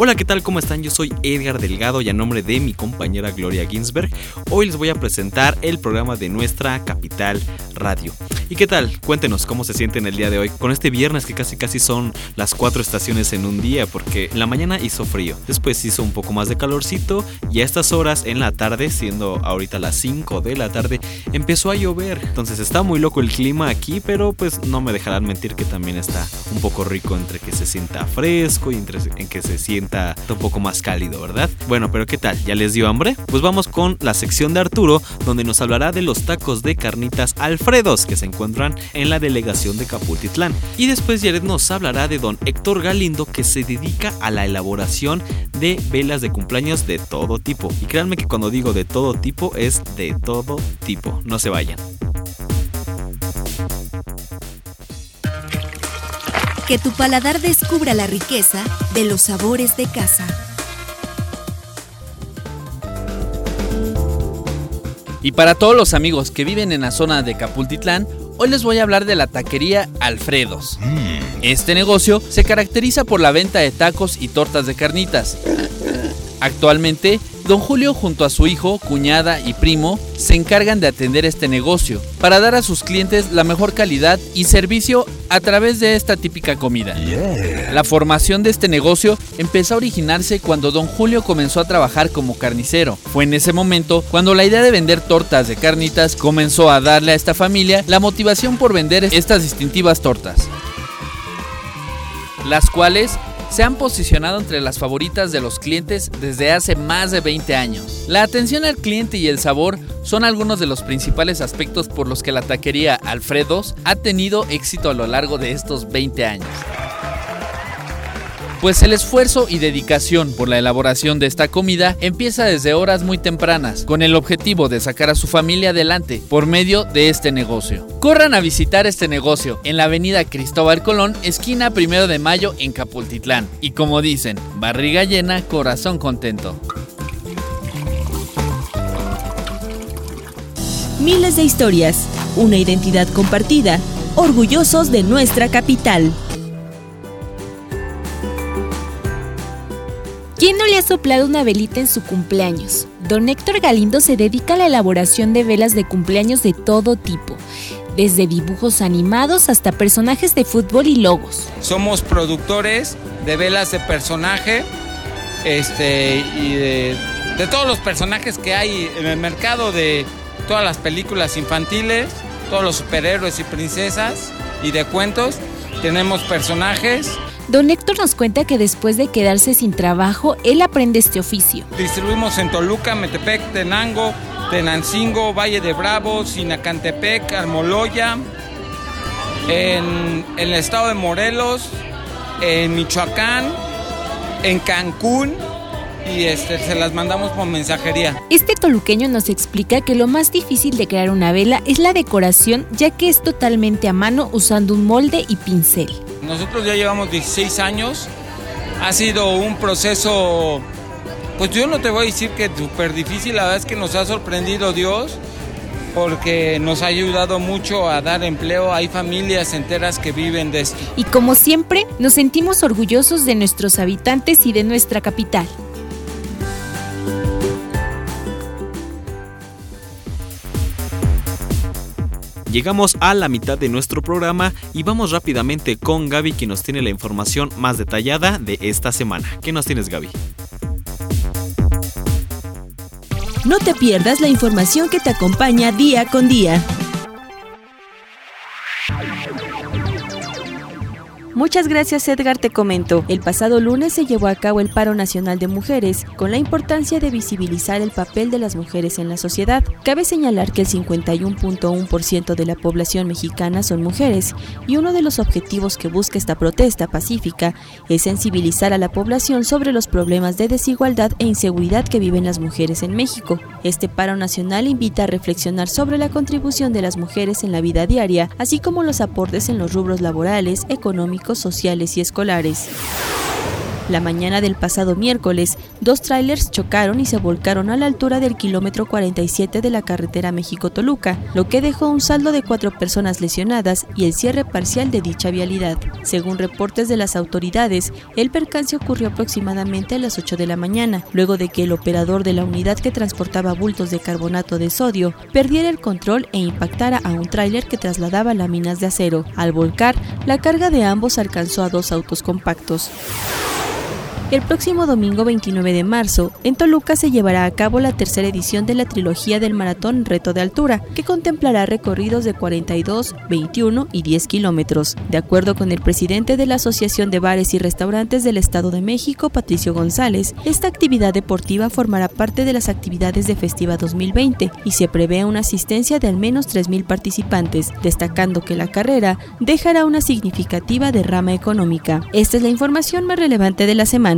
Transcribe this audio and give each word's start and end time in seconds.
Hola, 0.00 0.14
¿qué 0.14 0.24
tal? 0.24 0.44
¿Cómo 0.44 0.60
están? 0.60 0.84
Yo 0.84 0.92
soy 0.92 1.12
Edgar 1.24 1.60
Delgado 1.60 2.00
y 2.00 2.08
a 2.08 2.12
nombre 2.12 2.44
de 2.44 2.60
mi 2.60 2.72
compañera 2.72 3.32
Gloria 3.32 3.66
Ginsberg, 3.68 4.08
hoy 4.48 4.66
les 4.66 4.76
voy 4.76 4.90
a 4.90 4.94
presentar 4.94 5.58
el 5.60 5.80
programa 5.80 6.14
de 6.14 6.28
nuestra 6.28 6.84
capital 6.84 7.42
radio. 7.74 8.12
¿Y 8.48 8.54
qué 8.54 8.68
tal? 8.68 9.00
Cuéntenos 9.00 9.44
cómo 9.44 9.64
se 9.64 9.74
sienten 9.74 10.06
el 10.06 10.16
día 10.16 10.30
de 10.30 10.38
hoy 10.38 10.50
con 10.50 10.70
este 10.70 10.90
viernes 10.90 11.26
que 11.26 11.34
casi 11.34 11.56
casi 11.56 11.80
son 11.80 12.14
las 12.36 12.54
cuatro 12.54 12.80
estaciones 12.80 13.32
en 13.32 13.44
un 13.44 13.60
día 13.60 13.86
porque 13.86 14.30
en 14.30 14.38
la 14.38 14.46
mañana 14.46 14.78
hizo 14.78 15.04
frío, 15.04 15.36
después 15.48 15.84
hizo 15.84 16.04
un 16.04 16.12
poco 16.12 16.32
más 16.32 16.48
de 16.48 16.56
calorcito 16.56 17.24
y 17.50 17.60
a 17.60 17.64
estas 17.64 17.90
horas 17.90 18.22
en 18.24 18.38
la 18.38 18.52
tarde, 18.52 18.90
siendo 18.90 19.40
ahorita 19.44 19.80
las 19.80 19.96
5 19.96 20.42
de 20.42 20.56
la 20.56 20.70
tarde, 20.70 21.00
empezó 21.32 21.72
a 21.72 21.74
llover. 21.74 22.20
Entonces 22.22 22.60
está 22.60 22.84
muy 22.84 23.00
loco 23.00 23.20
el 23.20 23.30
clima 23.30 23.68
aquí, 23.68 23.98
pero 23.98 24.32
pues 24.32 24.64
no 24.64 24.80
me 24.80 24.92
dejarán 24.92 25.24
mentir 25.24 25.56
que 25.56 25.64
también 25.64 25.96
está 25.96 26.24
un 26.52 26.60
poco 26.60 26.84
rico 26.84 27.16
entre 27.16 27.40
que 27.40 27.50
se 27.50 27.66
sienta 27.66 28.06
fresco 28.06 28.70
y 28.70 28.76
entre 28.76 28.98
en 29.16 29.28
que 29.28 29.42
se 29.42 29.58
sienta 29.58 29.87
un 30.28 30.38
poco 30.38 30.60
más 30.60 30.82
cálido, 30.82 31.20
¿verdad? 31.20 31.48
Bueno, 31.66 31.90
pero 31.90 32.06
¿qué 32.06 32.18
tal? 32.18 32.38
¿Ya 32.44 32.54
les 32.54 32.72
dio 32.72 32.88
hambre? 32.88 33.16
Pues 33.26 33.42
vamos 33.42 33.68
con 33.68 33.96
la 34.00 34.14
sección 34.14 34.54
de 34.54 34.60
Arturo 34.60 35.02
donde 35.24 35.44
nos 35.44 35.60
hablará 35.60 35.92
de 35.92 36.02
los 36.02 36.22
tacos 36.22 36.62
de 36.62 36.76
carnitas 36.76 37.34
Alfredos 37.38 38.06
que 38.06 38.16
se 38.16 38.26
encuentran 38.26 38.74
en 38.94 39.10
la 39.10 39.18
delegación 39.18 39.78
de 39.78 39.86
Capultitlán. 39.86 40.54
Y 40.76 40.86
después 40.86 41.22
Jared 41.22 41.42
nos 41.42 41.70
hablará 41.70 42.08
de 42.08 42.18
don 42.18 42.38
Héctor 42.44 42.82
Galindo 42.82 43.24
que 43.26 43.44
se 43.44 43.62
dedica 43.62 44.12
a 44.20 44.30
la 44.30 44.44
elaboración 44.44 45.22
de 45.58 45.80
velas 45.90 46.20
de 46.20 46.30
cumpleaños 46.30 46.86
de 46.86 46.98
todo 46.98 47.38
tipo. 47.38 47.72
Y 47.80 47.86
créanme 47.86 48.16
que 48.16 48.26
cuando 48.26 48.50
digo 48.50 48.72
de 48.72 48.84
todo 48.84 49.14
tipo 49.14 49.54
es 49.56 49.82
de 49.96 50.14
todo 50.22 50.60
tipo. 50.84 51.20
No 51.24 51.38
se 51.38 51.50
vayan. 51.50 51.97
Que 56.68 56.78
tu 56.78 56.90
paladar 56.92 57.40
descubra 57.40 57.94
la 57.94 58.06
riqueza 58.06 58.62
de 58.94 59.04
los 59.04 59.22
sabores 59.22 59.76
de 59.76 59.86
casa. 59.86 60.26
Y 65.22 65.32
para 65.32 65.54
todos 65.54 65.74
los 65.74 65.94
amigos 65.94 66.30
que 66.30 66.44
viven 66.44 66.70
en 66.70 66.82
la 66.82 66.90
zona 66.90 67.22
de 67.22 67.36
Capultitlán, 67.36 68.06
Hoy 68.40 68.48
les 68.50 68.62
voy 68.62 68.78
a 68.78 68.84
hablar 68.84 69.04
de 69.04 69.16
la 69.16 69.26
taquería 69.26 69.88
Alfredos. 69.98 70.78
Mm. 70.80 71.42
Este 71.42 71.74
negocio 71.74 72.20
se 72.20 72.44
caracteriza 72.44 73.02
por 73.02 73.20
la 73.20 73.32
venta 73.32 73.58
de 73.58 73.72
tacos 73.72 74.16
y 74.20 74.28
tortas 74.28 74.64
de 74.66 74.76
carnitas. 74.76 75.38
Actualmente 76.38 77.18
Don 77.48 77.60
Julio 77.60 77.94
junto 77.94 78.26
a 78.26 78.30
su 78.30 78.46
hijo, 78.46 78.78
cuñada 78.78 79.40
y 79.40 79.54
primo 79.54 79.98
se 80.18 80.34
encargan 80.34 80.80
de 80.80 80.86
atender 80.86 81.24
este 81.24 81.48
negocio 81.48 81.98
para 82.20 82.40
dar 82.40 82.54
a 82.54 82.60
sus 82.60 82.84
clientes 82.84 83.32
la 83.32 83.42
mejor 83.42 83.72
calidad 83.72 84.20
y 84.34 84.44
servicio 84.44 85.06
a 85.30 85.40
través 85.40 85.80
de 85.80 85.96
esta 85.96 86.18
típica 86.18 86.56
comida. 86.56 86.94
La 87.72 87.84
formación 87.84 88.42
de 88.42 88.50
este 88.50 88.68
negocio 88.68 89.16
empezó 89.38 89.72
a 89.72 89.76
originarse 89.78 90.40
cuando 90.40 90.72
don 90.72 90.86
Julio 90.86 91.22
comenzó 91.22 91.60
a 91.60 91.66
trabajar 91.66 92.10
como 92.10 92.36
carnicero. 92.36 92.96
Fue 92.96 93.24
en 93.24 93.32
ese 93.32 93.54
momento 93.54 94.04
cuando 94.10 94.34
la 94.34 94.44
idea 94.44 94.60
de 94.60 94.70
vender 94.70 95.00
tortas 95.00 95.48
de 95.48 95.56
carnitas 95.56 96.16
comenzó 96.16 96.70
a 96.70 96.82
darle 96.82 97.12
a 97.12 97.14
esta 97.14 97.32
familia 97.32 97.82
la 97.86 97.98
motivación 97.98 98.58
por 98.58 98.74
vender 98.74 99.04
estas 99.04 99.42
distintivas 99.42 100.02
tortas 100.02 100.48
las 102.48 102.70
cuales 102.70 103.18
se 103.50 103.62
han 103.62 103.76
posicionado 103.76 104.38
entre 104.38 104.60
las 104.60 104.78
favoritas 104.78 105.32
de 105.32 105.40
los 105.40 105.58
clientes 105.58 106.10
desde 106.20 106.52
hace 106.52 106.76
más 106.76 107.10
de 107.10 107.20
20 107.20 107.54
años. 107.54 108.04
La 108.08 108.22
atención 108.22 108.64
al 108.64 108.76
cliente 108.76 109.18
y 109.18 109.28
el 109.28 109.38
sabor 109.38 109.78
son 110.02 110.24
algunos 110.24 110.58
de 110.58 110.66
los 110.66 110.82
principales 110.82 111.40
aspectos 111.40 111.88
por 111.88 112.08
los 112.08 112.22
que 112.22 112.32
la 112.32 112.42
taquería 112.42 112.94
Alfredos 112.94 113.74
ha 113.84 113.96
tenido 113.96 114.46
éxito 114.48 114.90
a 114.90 114.94
lo 114.94 115.06
largo 115.06 115.38
de 115.38 115.52
estos 115.52 115.90
20 115.90 116.24
años 116.24 116.48
pues 118.60 118.82
el 118.82 118.92
esfuerzo 118.92 119.46
y 119.48 119.58
dedicación 119.58 120.32
por 120.32 120.48
la 120.48 120.58
elaboración 120.58 121.18
de 121.18 121.26
esta 121.26 121.48
comida 121.48 121.96
empieza 122.00 122.44
desde 122.44 122.74
horas 122.74 123.02
muy 123.02 123.18
tempranas, 123.18 123.84
con 123.84 124.02
el 124.02 124.14
objetivo 124.14 124.68
de 124.68 124.80
sacar 124.80 125.10
a 125.10 125.14
su 125.14 125.26
familia 125.26 125.70
adelante 125.70 126.20
por 126.28 126.46
medio 126.46 126.84
de 126.84 127.08
este 127.08 127.30
negocio. 127.30 127.86
Corran 128.00 128.34
a 128.34 128.40
visitar 128.40 128.86
este 128.86 129.06
negocio 129.06 129.60
en 129.64 129.76
la 129.76 129.84
avenida 129.84 130.24
Cristóbal 130.24 130.82
Colón, 130.82 131.16
esquina 131.22 131.70
primero 131.70 132.08
de 132.08 132.18
mayo 132.18 132.54
en 132.58 132.72
Capultitlán. 132.72 133.48
Y 133.60 133.72
como 133.72 134.02
dicen, 134.02 134.36
barriga 134.56 135.04
llena, 135.04 135.42
corazón 135.42 135.98
contento. 135.98 136.58
Miles 141.00 141.36
de 141.36 141.44
historias, 141.44 142.06
una 142.36 142.56
identidad 142.56 143.06
compartida, 143.08 143.78
orgullosos 144.16 144.90
de 144.90 145.04
nuestra 145.04 145.48
capital. 145.48 146.12
¿Quién 150.38 150.56
no 150.56 150.66
le 150.66 150.78
ha 150.78 150.82
soplado 150.82 151.26
una 151.26 151.42
velita 151.42 151.80
en 151.80 151.88
su 151.88 152.00
cumpleaños? 152.00 152.86
Don 153.08 153.28
Héctor 153.28 153.58
Galindo 153.58 154.00
se 154.00 154.16
dedica 154.16 154.54
a 154.54 154.56
la 154.56 154.66
elaboración 154.66 155.32
de 155.32 155.42
velas 155.42 155.74
de 155.74 155.84
cumpleaños 155.84 156.44
de 156.44 156.52
todo 156.52 156.94
tipo, 156.94 157.36
desde 157.96 158.28
dibujos 158.28 158.80
animados 158.80 159.48
hasta 159.48 159.72
personajes 159.72 160.36
de 160.36 160.44
fútbol 160.44 160.86
y 160.86 160.94
logos. 160.94 161.48
Somos 161.60 162.02
productores 162.02 162.96
de 163.26 163.36
velas 163.36 163.72
de 163.72 163.80
personaje 163.80 164.62
este, 165.44 166.18
y 166.18 166.54
de, 166.54 166.96
de 167.36 167.46
todos 167.48 167.66
los 167.66 167.78
personajes 167.80 168.38
que 168.38 168.54
hay 168.54 168.88
en 168.96 169.06
el 169.06 169.16
mercado, 169.16 169.72
de 169.72 170.06
todas 170.46 170.62
las 170.62 170.76
películas 170.76 171.36
infantiles, 171.36 172.10
todos 172.48 172.62
los 172.62 172.76
superhéroes 172.76 173.40
y 173.40 173.42
princesas 173.44 174.32
y 174.62 174.70
de 174.70 174.84
cuentos. 174.84 175.34
Tenemos 175.82 176.22
personajes 176.22 177.10
Don 177.48 177.70
Héctor 177.70 177.96
nos 177.96 178.14
cuenta 178.14 178.44
que 178.44 178.58
después 178.58 178.98
de 178.98 179.06
quedarse 179.06 179.54
sin 179.54 179.72
trabajo, 179.72 180.36
él 180.44 180.60
aprende 180.60 180.98
este 180.98 181.18
oficio. 181.18 181.64
Distribuimos 181.78 182.36
en 182.36 182.50
Toluca, 182.50 182.94
Metepec, 182.94 183.52
Tenango, 183.54 184.12
Tenancingo, 184.50 185.32
Valle 185.32 185.62
de 185.62 185.72
Bravo, 185.72 186.26
Sinacantepec, 186.26 187.32
Almoloya, 187.32 188.18
en, 189.48 190.26
el 190.36 190.52
estado 190.52 190.88
de 190.88 190.94
Morelos, 190.94 191.70
en 192.42 192.74
Michoacán, 192.74 193.46
en 194.42 194.58
Cancún 194.58 195.32
y 196.14 196.24
este, 196.24 196.58
se 196.58 196.74
las 196.74 196.92
mandamos 196.92 197.32
por 197.32 197.46
mensajería. 197.46 198.14
Este 198.28 198.56
toluqueño 198.56 199.08
nos 199.08 199.30
explica 199.30 199.80
que 199.80 199.94
lo 199.94 200.06
más 200.06 200.32
difícil 200.32 200.76
de 200.76 200.86
crear 200.86 201.08
una 201.08 201.32
vela 201.32 201.62
es 201.64 201.78
la 201.78 201.94
decoración, 201.94 202.66
ya 202.72 202.90
que 202.90 203.08
es 203.08 203.22
totalmente 203.22 203.88
a 203.88 203.94
mano 203.94 204.28
usando 204.32 204.74
un 204.74 204.84
molde 204.84 205.24
y 205.26 205.36
pincel. 205.36 205.90
Nosotros 206.28 206.64
ya 206.64 206.74
llevamos 206.74 207.10
16 207.10 207.58
años. 207.58 208.08
Ha 208.82 208.92
sido 208.92 209.30
un 209.30 209.56
proceso, 209.56 210.60
pues 211.38 211.50
yo 211.50 211.66
no 211.66 211.80
te 211.80 211.90
voy 211.90 212.02
a 212.02 212.06
decir 212.06 212.30
que 212.30 212.50
súper 212.56 212.92
difícil, 212.92 213.34
la 213.34 213.44
verdad 213.44 213.56
es 213.58 213.66
que 213.66 213.74
nos 213.74 213.94
ha 213.94 214.04
sorprendido 214.04 214.72
Dios 214.72 215.18
porque 215.94 216.60
nos 216.60 216.82
ha 216.82 216.86
ayudado 216.86 217.40
mucho 217.40 217.88
a 217.88 218.00
dar 218.02 218.22
empleo. 218.22 218.72
Hay 218.72 218.88
familias 218.88 219.52
enteras 219.54 219.98
que 219.98 220.12
viven 220.12 220.52
de 220.52 220.60
esto. 220.60 220.78
Y 220.96 221.04
como 221.04 221.34
siempre, 221.34 221.86
nos 221.98 222.14
sentimos 222.14 222.62
orgullosos 222.62 223.24
de 223.24 223.34
nuestros 223.34 223.78
habitantes 223.78 224.46
y 224.46 224.52
de 224.52 224.64
nuestra 224.64 225.00
capital. 225.00 225.48
Llegamos 232.58 232.96
a 232.98 233.14
la 233.14 233.28
mitad 233.28 233.56
de 233.56 233.68
nuestro 233.68 234.02
programa 234.02 234.52
y 234.74 234.82
vamos 234.82 235.12
rápidamente 235.12 235.76
con 235.76 236.08
Gaby 236.08 236.32
que 236.32 236.48
nos 236.48 236.64
tiene 236.64 236.82
la 236.82 236.90
información 236.90 237.50
más 237.56 237.78
detallada 237.78 238.40
de 238.40 238.58
esta 238.60 238.90
semana. 238.90 239.28
¿Qué 239.42 239.52
nos 239.52 239.64
tienes 239.64 239.88
Gaby? 239.88 240.08
No 243.44 243.58
te 243.58 243.76
pierdas 243.76 244.20
la 244.20 244.26
información 244.26 244.88
que 244.88 244.98
te 244.98 245.10
acompaña 245.10 245.70
día 245.70 246.06
con 246.06 246.28
día. 246.28 246.60
Muchas 251.38 251.68
gracias 251.68 252.08
Edgar, 252.08 252.36
te 252.36 252.50
comento. 252.50 253.04
El 253.06 253.20
pasado 253.20 253.60
lunes 253.60 253.92
se 253.92 254.06
llevó 254.06 254.26
a 254.26 254.34
cabo 254.34 254.58
el 254.58 254.70
paro 254.70 254.96
nacional 254.96 255.38
de 255.38 255.46
mujeres, 255.46 256.04
con 256.16 256.32
la 256.32 256.36
importancia 256.36 256.98
de 256.98 257.12
visibilizar 257.12 257.80
el 257.80 257.92
papel 257.92 258.32
de 258.32 258.40
las 258.40 258.56
mujeres 258.56 258.98
en 258.98 259.08
la 259.08 259.16
sociedad. 259.16 259.62
Cabe 259.84 260.04
señalar 260.04 260.50
que 260.50 260.62
el 260.62 260.66
51.1% 260.66 262.34
de 262.34 262.44
la 262.44 262.56
población 262.56 263.06
mexicana 263.06 263.62
son 263.62 263.84
mujeres, 263.84 264.34
y 264.66 264.78
uno 264.78 264.92
de 264.92 265.00
los 265.00 265.20
objetivos 265.20 265.78
que 265.78 265.86
busca 265.86 266.18
esta 266.18 266.34
protesta 266.36 266.88
pacífica 266.88 267.54
es 267.88 268.02
sensibilizar 268.02 268.72
a 268.72 268.78
la 268.78 268.90
población 268.90 269.44
sobre 269.44 269.70
los 269.70 269.86
problemas 269.86 270.38
de 270.38 270.48
desigualdad 270.48 271.12
e 271.20 271.26
inseguridad 271.26 271.86
que 271.86 272.00
viven 272.00 272.24
las 272.24 272.40
mujeres 272.40 272.82
en 272.82 272.96
México. 272.96 273.38
Este 273.62 273.88
paro 273.88 274.16
nacional 274.16 274.66
invita 274.66 275.04
a 275.04 275.06
reflexionar 275.06 275.68
sobre 275.68 275.98
la 275.98 276.08
contribución 276.08 276.72
de 276.72 276.82
las 276.82 276.96
mujeres 276.96 277.44
en 277.44 277.52
la 277.52 277.60
vida 277.60 277.86
diaria, 277.86 278.28
así 278.38 278.58
como 278.58 278.82
los 278.82 279.00
aportes 279.00 279.48
en 279.48 279.58
los 279.58 279.72
rubros 279.72 280.00
laborales, 280.00 280.66
económicos, 280.68 281.27
sociales 281.34 281.96
y 281.96 282.00
escolares. 282.00 282.68
La 283.88 284.00
mañana 284.00 284.42
del 284.42 284.54
pasado 284.54 284.96
miércoles, 284.96 285.56
dos 285.80 286.02
trailers 286.02 286.50
chocaron 286.50 287.00
y 287.00 287.06
se 287.06 287.16
volcaron 287.16 287.70
a 287.70 287.76
la 287.78 287.86
altura 287.86 288.20
del 288.20 288.36
kilómetro 288.36 288.84
47 288.84 289.62
de 289.62 289.70
la 289.70 289.80
carretera 289.80 290.30
México-Toluca, 290.30 291.16
lo 291.32 291.48
que 291.48 291.62
dejó 291.62 291.88
un 291.88 292.02
saldo 292.02 292.30
de 292.30 292.42
cuatro 292.42 292.70
personas 292.70 293.22
lesionadas 293.22 293.86
y 293.96 294.04
el 294.04 294.12
cierre 294.12 294.44
parcial 294.44 294.90
de 294.90 295.00
dicha 295.00 295.30
vialidad. 295.30 295.78
Según 296.02 296.36
reportes 296.36 296.88
de 296.88 296.98
las 296.98 297.16
autoridades, 297.16 297.94
el 298.14 298.30
percance 298.30 298.76
ocurrió 298.76 299.08
aproximadamente 299.08 299.94
a 299.94 299.98
las 299.98 300.18
8 300.18 300.36
de 300.36 300.46
la 300.46 300.56
mañana, 300.56 301.02
luego 301.14 301.38
de 301.38 301.48
que 301.48 301.62
el 301.62 301.72
operador 301.72 302.24
de 302.24 302.34
la 302.34 302.44
unidad 302.44 302.78
que 302.78 302.90
transportaba 302.90 303.54
bultos 303.54 303.90
de 303.90 304.00
carbonato 304.00 304.58
de 304.58 304.68
sodio 304.68 305.14
perdiera 305.32 305.70
el 305.70 305.80
control 305.80 306.28
e 306.32 306.38
impactara 306.38 307.00
a 307.04 307.12
un 307.12 307.24
tráiler 307.24 307.66
que 307.66 307.78
trasladaba 307.78 308.34
láminas 308.34 308.80
de 308.80 308.86
acero. 308.86 309.24
Al 309.34 309.52
volcar, 309.52 309.94
la 310.26 310.36
carga 310.36 310.68
de 310.68 310.84
ambos 310.84 311.16
alcanzó 311.16 311.62
a 311.62 311.70
dos 311.70 311.90
autos 311.90 312.22
compactos. 312.22 312.90
El 314.30 314.42
próximo 314.42 314.86
domingo 314.86 315.24
29 315.24 315.72
de 315.72 315.84
marzo, 315.84 316.32
en 316.44 316.54
Toluca 316.54 316.96
se 316.96 317.10
llevará 317.10 317.46
a 317.46 317.50
cabo 317.50 317.80
la 317.80 317.92
tercera 317.92 318.28
edición 318.28 318.66
de 318.66 318.74
la 318.74 318.84
trilogía 318.84 319.40
del 319.40 319.54
maratón 319.54 320.04
Reto 320.04 320.34
de 320.34 320.42
Altura, 320.42 320.82
que 320.94 321.02
contemplará 321.02 321.64
recorridos 321.64 322.24
de 322.24 322.34
42, 322.34 323.14
21 323.30 323.88
y 323.90 324.02
10 324.02 324.26
kilómetros. 324.26 324.96
De 325.08 325.16
acuerdo 325.16 325.54
con 325.54 325.72
el 325.72 325.80
presidente 325.80 326.36
de 326.36 326.44
la 326.44 326.56
Asociación 326.56 327.10
de 327.10 327.20
Bares 327.20 327.54
y 327.54 327.58
Restaurantes 327.58 328.22
del 328.22 328.36
Estado 328.36 328.70
de 328.70 328.82
México, 328.82 329.30
Patricio 329.30 329.72
González, 329.72 330.34
esta 330.44 330.68
actividad 330.68 331.14
deportiva 331.14 331.70
formará 331.70 332.08
parte 332.08 332.44
de 332.44 332.52
las 332.52 332.68
actividades 332.68 333.26
de 333.26 333.34
Festiva 333.34 333.78
2020 333.78 334.50
y 334.62 334.72
se 334.72 334.88
prevé 334.88 335.24
una 335.24 335.40
asistencia 335.40 336.00
de 336.00 336.08
al 336.08 336.18
menos 336.18 336.54
3.000 336.54 336.84
participantes, 336.84 337.72
destacando 337.82 338.42
que 338.42 338.56
la 338.56 338.68
carrera 338.68 339.18
dejará 339.40 339.86
una 339.86 340.02
significativa 340.02 340.92
derrama 340.92 341.32
económica. 341.32 342.02
Esta 342.12 342.36
es 342.36 342.42
la 342.42 342.50
información 342.50 343.06
más 343.06 343.18
relevante 343.18 343.64
de 343.64 343.74
la 343.74 343.86
semana. 343.86 344.17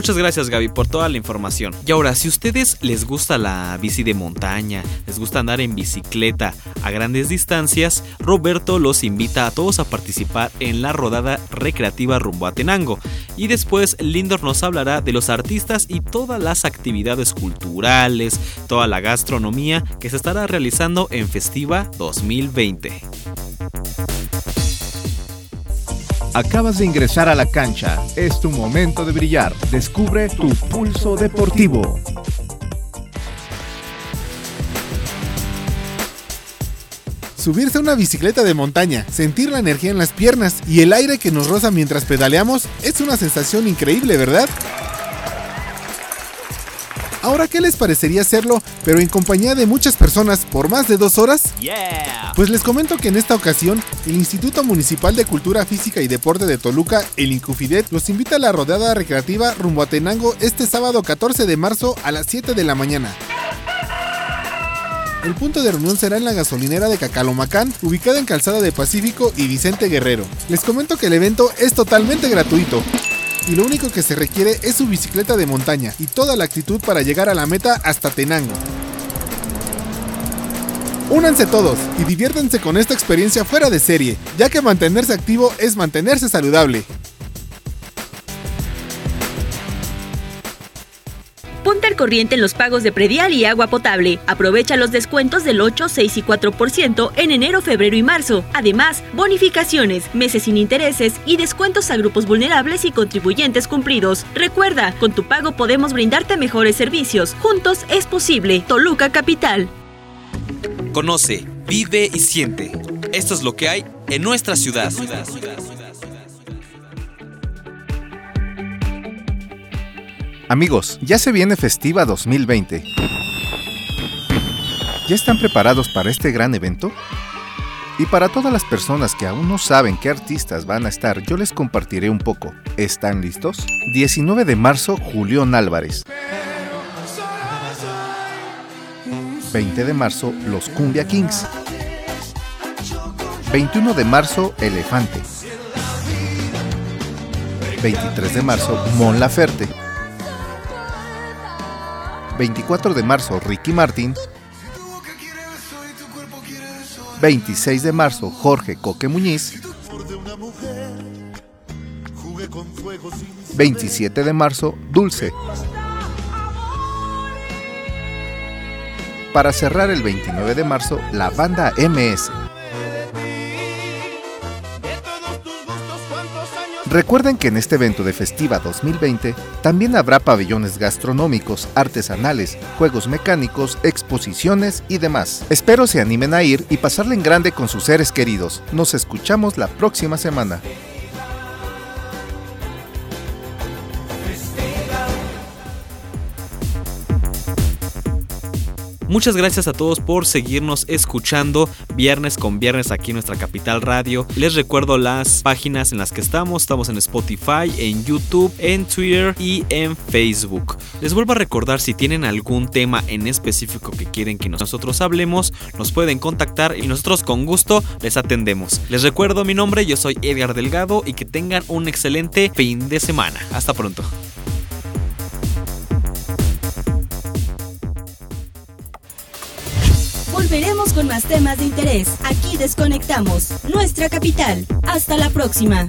Muchas 0.00 0.16
gracias 0.16 0.48
Gaby 0.48 0.68
por 0.68 0.86
toda 0.88 1.10
la 1.10 1.18
información. 1.18 1.74
Y 1.86 1.92
ahora, 1.92 2.14
si 2.14 2.28
a 2.28 2.30
ustedes 2.30 2.78
les 2.80 3.04
gusta 3.04 3.36
la 3.36 3.78
bici 3.78 4.02
de 4.02 4.14
montaña, 4.14 4.82
les 5.06 5.18
gusta 5.18 5.40
andar 5.40 5.60
en 5.60 5.74
bicicleta 5.74 6.54
a 6.82 6.90
grandes 6.90 7.28
distancias, 7.28 8.02
Roberto 8.18 8.78
los 8.78 9.04
invita 9.04 9.46
a 9.46 9.50
todos 9.50 9.78
a 9.78 9.84
participar 9.84 10.50
en 10.58 10.80
la 10.80 10.94
rodada 10.94 11.38
recreativa 11.50 12.18
rumbo 12.18 12.46
a 12.46 12.52
Tenango. 12.52 12.98
Y 13.36 13.48
después 13.48 13.98
Lindor 14.00 14.42
nos 14.42 14.62
hablará 14.62 15.02
de 15.02 15.12
los 15.12 15.28
artistas 15.28 15.84
y 15.86 16.00
todas 16.00 16.42
las 16.42 16.64
actividades 16.64 17.34
culturales, 17.34 18.40
toda 18.68 18.86
la 18.86 19.00
gastronomía 19.00 19.84
que 20.00 20.08
se 20.08 20.16
estará 20.16 20.46
realizando 20.46 21.08
en 21.10 21.28
Festiva 21.28 21.90
2020. 21.98 23.02
Acabas 26.32 26.78
de 26.78 26.84
ingresar 26.84 27.28
a 27.28 27.34
la 27.34 27.46
cancha. 27.46 28.00
Es 28.14 28.40
tu 28.40 28.50
momento 28.50 29.04
de 29.04 29.12
brillar. 29.12 29.52
Descubre 29.72 30.28
tu 30.28 30.48
pulso 30.48 31.16
deportivo. 31.16 31.98
Subirse 37.36 37.78
a 37.78 37.80
una 37.80 37.94
bicicleta 37.94 38.44
de 38.44 38.54
montaña, 38.54 39.06
sentir 39.10 39.50
la 39.50 39.58
energía 39.58 39.90
en 39.90 39.98
las 39.98 40.12
piernas 40.12 40.56
y 40.68 40.82
el 40.82 40.92
aire 40.92 41.18
que 41.18 41.32
nos 41.32 41.48
roza 41.48 41.70
mientras 41.70 42.04
pedaleamos 42.04 42.68
es 42.82 43.00
una 43.00 43.16
sensación 43.16 43.66
increíble, 43.66 44.18
¿verdad? 44.18 44.48
Ahora, 47.22 47.48
¿qué 47.48 47.60
les 47.60 47.76
parecería 47.76 48.22
hacerlo, 48.22 48.62
pero 48.84 48.98
en 48.98 49.08
compañía 49.08 49.54
de 49.54 49.66
muchas 49.66 49.96
personas 49.96 50.46
por 50.50 50.70
más 50.70 50.88
de 50.88 50.96
dos 50.96 51.18
horas? 51.18 51.42
Pues 52.34 52.48
les 52.48 52.62
comento 52.62 52.96
que 52.96 53.08
en 53.08 53.16
esta 53.16 53.34
ocasión, 53.34 53.82
el 54.06 54.16
Instituto 54.16 54.64
Municipal 54.64 55.14
de 55.14 55.26
Cultura 55.26 55.66
Física 55.66 56.00
y 56.00 56.08
Deporte 56.08 56.46
de 56.46 56.56
Toluca, 56.56 57.04
el 57.16 57.32
Incufidet, 57.32 57.90
los 57.90 58.08
invita 58.08 58.36
a 58.36 58.38
la 58.38 58.52
rodeada 58.52 58.94
recreativa 58.94 59.52
rumbo 59.54 59.82
a 59.82 59.86
Tenango 59.86 60.34
este 60.40 60.66
sábado 60.66 61.02
14 61.02 61.44
de 61.44 61.56
marzo 61.58 61.94
a 62.04 62.10
las 62.10 62.26
7 62.26 62.54
de 62.54 62.64
la 62.64 62.74
mañana. 62.74 63.14
El 65.22 65.34
punto 65.34 65.62
de 65.62 65.72
reunión 65.72 65.98
será 65.98 66.16
en 66.16 66.24
la 66.24 66.32
gasolinera 66.32 66.88
de 66.88 66.96
Cacalomacán, 66.96 67.74
ubicada 67.82 68.18
en 68.18 68.24
Calzada 68.24 68.62
de 68.62 68.72
Pacífico 68.72 69.34
y 69.36 69.46
Vicente 69.48 69.90
Guerrero. 69.90 70.24
Les 70.48 70.60
comento 70.60 70.96
que 70.96 71.08
el 71.08 71.12
evento 71.12 71.52
es 71.58 71.74
totalmente 71.74 72.30
gratuito 72.30 72.82
y 73.50 73.56
lo 73.56 73.66
único 73.66 73.90
que 73.90 74.04
se 74.04 74.14
requiere 74.14 74.60
es 74.62 74.76
su 74.76 74.86
bicicleta 74.86 75.36
de 75.36 75.44
montaña 75.44 75.92
y 75.98 76.06
toda 76.06 76.36
la 76.36 76.44
actitud 76.44 76.80
para 76.80 77.02
llegar 77.02 77.28
a 77.28 77.34
la 77.34 77.46
meta 77.46 77.80
hasta 77.82 78.08
Tenango. 78.08 78.54
Únanse 81.10 81.46
todos 81.46 81.76
y 81.98 82.04
diviértanse 82.04 82.60
con 82.60 82.76
esta 82.76 82.94
experiencia 82.94 83.44
fuera 83.44 83.68
de 83.68 83.80
serie, 83.80 84.16
ya 84.38 84.48
que 84.48 84.62
mantenerse 84.62 85.12
activo 85.12 85.52
es 85.58 85.74
mantenerse 85.74 86.28
saludable. 86.28 86.84
Corriente 91.96 92.34
en 92.34 92.40
los 92.40 92.54
pagos 92.54 92.82
de 92.82 92.92
predial 92.92 93.32
y 93.32 93.44
agua 93.44 93.66
potable. 93.66 94.18
Aprovecha 94.26 94.76
los 94.76 94.90
descuentos 94.90 95.44
del 95.44 95.60
8, 95.60 95.88
6 95.88 96.16
y 96.16 96.22
4% 96.22 97.12
en 97.16 97.30
enero, 97.30 97.62
febrero 97.62 97.96
y 97.96 98.02
marzo. 98.02 98.44
Además, 98.52 99.02
bonificaciones, 99.12 100.14
meses 100.14 100.44
sin 100.44 100.56
intereses 100.56 101.14
y 101.26 101.36
descuentos 101.36 101.90
a 101.90 101.96
grupos 101.96 102.26
vulnerables 102.26 102.84
y 102.84 102.92
contribuyentes 102.92 103.68
cumplidos. 103.68 104.26
Recuerda, 104.34 104.92
con 105.00 105.12
tu 105.12 105.24
pago 105.24 105.52
podemos 105.52 105.92
brindarte 105.92 106.36
mejores 106.36 106.76
servicios. 106.76 107.34
Juntos 107.40 107.80
es 107.88 108.06
posible. 108.06 108.64
Toluca 108.66 109.10
Capital. 109.10 109.68
Conoce, 110.92 111.46
vive 111.66 112.10
y 112.12 112.18
siente. 112.18 112.72
Esto 113.12 113.34
es 113.34 113.42
lo 113.42 113.54
que 113.54 113.68
hay 113.68 113.84
en 114.08 114.22
nuestra 114.22 114.56
ciudad. 114.56 114.92
Amigos, 120.50 120.98
ya 121.00 121.16
se 121.20 121.30
viene 121.30 121.54
Festiva 121.54 122.04
2020. 122.04 122.82
¿Ya 125.08 125.14
están 125.14 125.38
preparados 125.38 125.88
para 125.90 126.10
este 126.10 126.32
gran 126.32 126.52
evento? 126.56 126.90
Y 128.00 128.06
para 128.06 128.28
todas 128.28 128.52
las 128.52 128.64
personas 128.64 129.14
que 129.14 129.28
aún 129.28 129.48
no 129.48 129.58
saben 129.58 129.96
qué 129.96 130.08
artistas 130.08 130.66
van 130.66 130.86
a 130.86 130.88
estar, 130.88 131.22
yo 131.22 131.36
les 131.36 131.52
compartiré 131.52 132.10
un 132.10 132.18
poco. 132.18 132.52
¿Están 132.76 133.20
listos? 133.20 133.64
19 133.94 134.44
de 134.44 134.56
marzo, 134.56 134.96
Julián 134.96 135.54
Álvarez. 135.54 136.02
20 139.52 139.84
de 139.84 139.94
marzo, 139.94 140.34
los 140.48 140.68
Cumbia 140.70 141.06
Kings. 141.06 141.46
21 143.52 143.94
de 143.94 144.04
marzo, 144.04 144.52
Elefante. 144.58 145.20
23 147.84 148.34
de 148.34 148.42
marzo, 148.42 148.84
Mon 148.96 149.20
Laferte. 149.20 149.79
24 152.40 152.94
de 152.94 153.02
marzo, 153.02 153.38
Ricky 153.38 153.70
Martin. 153.70 154.14
26 157.20 157.82
de 157.82 157.92
marzo, 157.92 158.30
Jorge 158.30 158.76
Coque 158.76 159.08
Muñiz. 159.08 159.60
27 163.56 164.24
de 164.24 164.32
marzo, 164.32 164.74
Dulce. 164.90 165.34
Para 169.34 169.52
cerrar 169.52 169.90
el 169.90 170.02
29 170.02 170.54
de 170.54 170.64
marzo, 170.64 170.98
la 171.12 171.28
banda 171.28 171.74
MS. 171.76 172.30
Recuerden 176.90 177.36
que 177.36 177.46
en 177.46 177.56
este 177.56 177.76
evento 177.76 178.02
de 178.02 178.12
Festiva 178.12 178.58
2020 178.58 179.36
también 179.62 179.94
habrá 179.94 180.18
pabellones 180.18 180.76
gastronómicos, 180.76 181.68
artesanales, 181.76 182.58
juegos 182.78 183.06
mecánicos, 183.06 183.78
exposiciones 183.84 184.82
y 184.88 184.98
demás. 184.98 185.44
Espero 185.50 185.86
se 185.86 186.00
animen 186.00 186.34
a 186.34 186.42
ir 186.42 186.66
y 186.68 186.78
pasarle 186.78 187.14
en 187.14 187.22
grande 187.22 187.52
con 187.52 187.68
sus 187.68 187.84
seres 187.84 188.10
queridos. 188.10 188.64
Nos 188.72 188.94
escuchamos 188.94 189.56
la 189.56 189.68
próxima 189.68 190.16
semana. 190.16 190.60
Muchas 199.10 199.36
gracias 199.36 199.66
a 199.66 199.72
todos 199.72 199.98
por 199.98 200.24
seguirnos 200.24 200.84
escuchando 200.86 201.68
viernes 201.96 202.36
con 202.36 202.60
viernes 202.60 202.92
aquí 202.92 203.10
en 203.10 203.16
nuestra 203.16 203.34
capital 203.34 203.82
radio. 203.82 204.24
Les 204.36 204.54
recuerdo 204.54 204.98
las 204.98 205.42
páginas 205.42 205.90
en 205.90 205.98
las 205.98 206.12
que 206.12 206.20
estamos. 206.20 206.62
Estamos 206.62 206.88
en 206.88 206.96
Spotify, 206.96 207.72
en 207.78 208.04
YouTube, 208.04 208.54
en 208.58 208.84
Twitter 208.84 209.34
y 209.36 209.64
en 209.68 209.96
Facebook. 209.96 210.76
Les 211.00 211.12
vuelvo 211.12 211.32
a 211.32 211.34
recordar 211.34 211.80
si 211.80 211.92
tienen 211.92 212.24
algún 212.24 212.68
tema 212.68 213.02
en 213.08 213.26
específico 213.26 213.90
que 213.90 214.06
quieren 214.06 214.38
que 214.38 214.48
nosotros 214.48 215.00
hablemos, 215.00 215.52
nos 215.76 215.90
pueden 215.90 216.20
contactar 216.20 216.78
y 216.78 216.86
nosotros 216.86 217.24
con 217.24 217.46
gusto 217.46 217.82
les 218.02 218.16
atendemos. 218.16 218.80
Les 218.90 219.02
recuerdo 219.02 219.44
mi 219.44 219.54
nombre, 219.54 219.86
yo 219.86 219.96
soy 219.96 220.18
Edgar 220.22 220.54
Delgado 220.54 221.02
y 221.04 221.14
que 221.14 221.24
tengan 221.24 221.64
un 221.66 221.88
excelente 221.88 222.52
fin 222.54 222.88
de 222.88 223.00
semana. 223.00 223.40
Hasta 223.52 223.74
pronto. 223.74 224.04
Volveremos 230.50 230.92
con 230.92 231.06
más 231.06 231.22
temas 231.22 231.58
de 231.58 231.66
interés. 231.66 232.08
Aquí 232.24 232.56
desconectamos 232.56 233.52
nuestra 233.72 234.08
capital. 234.08 234.66
Hasta 234.82 235.16
la 235.16 235.30
próxima. 235.30 235.86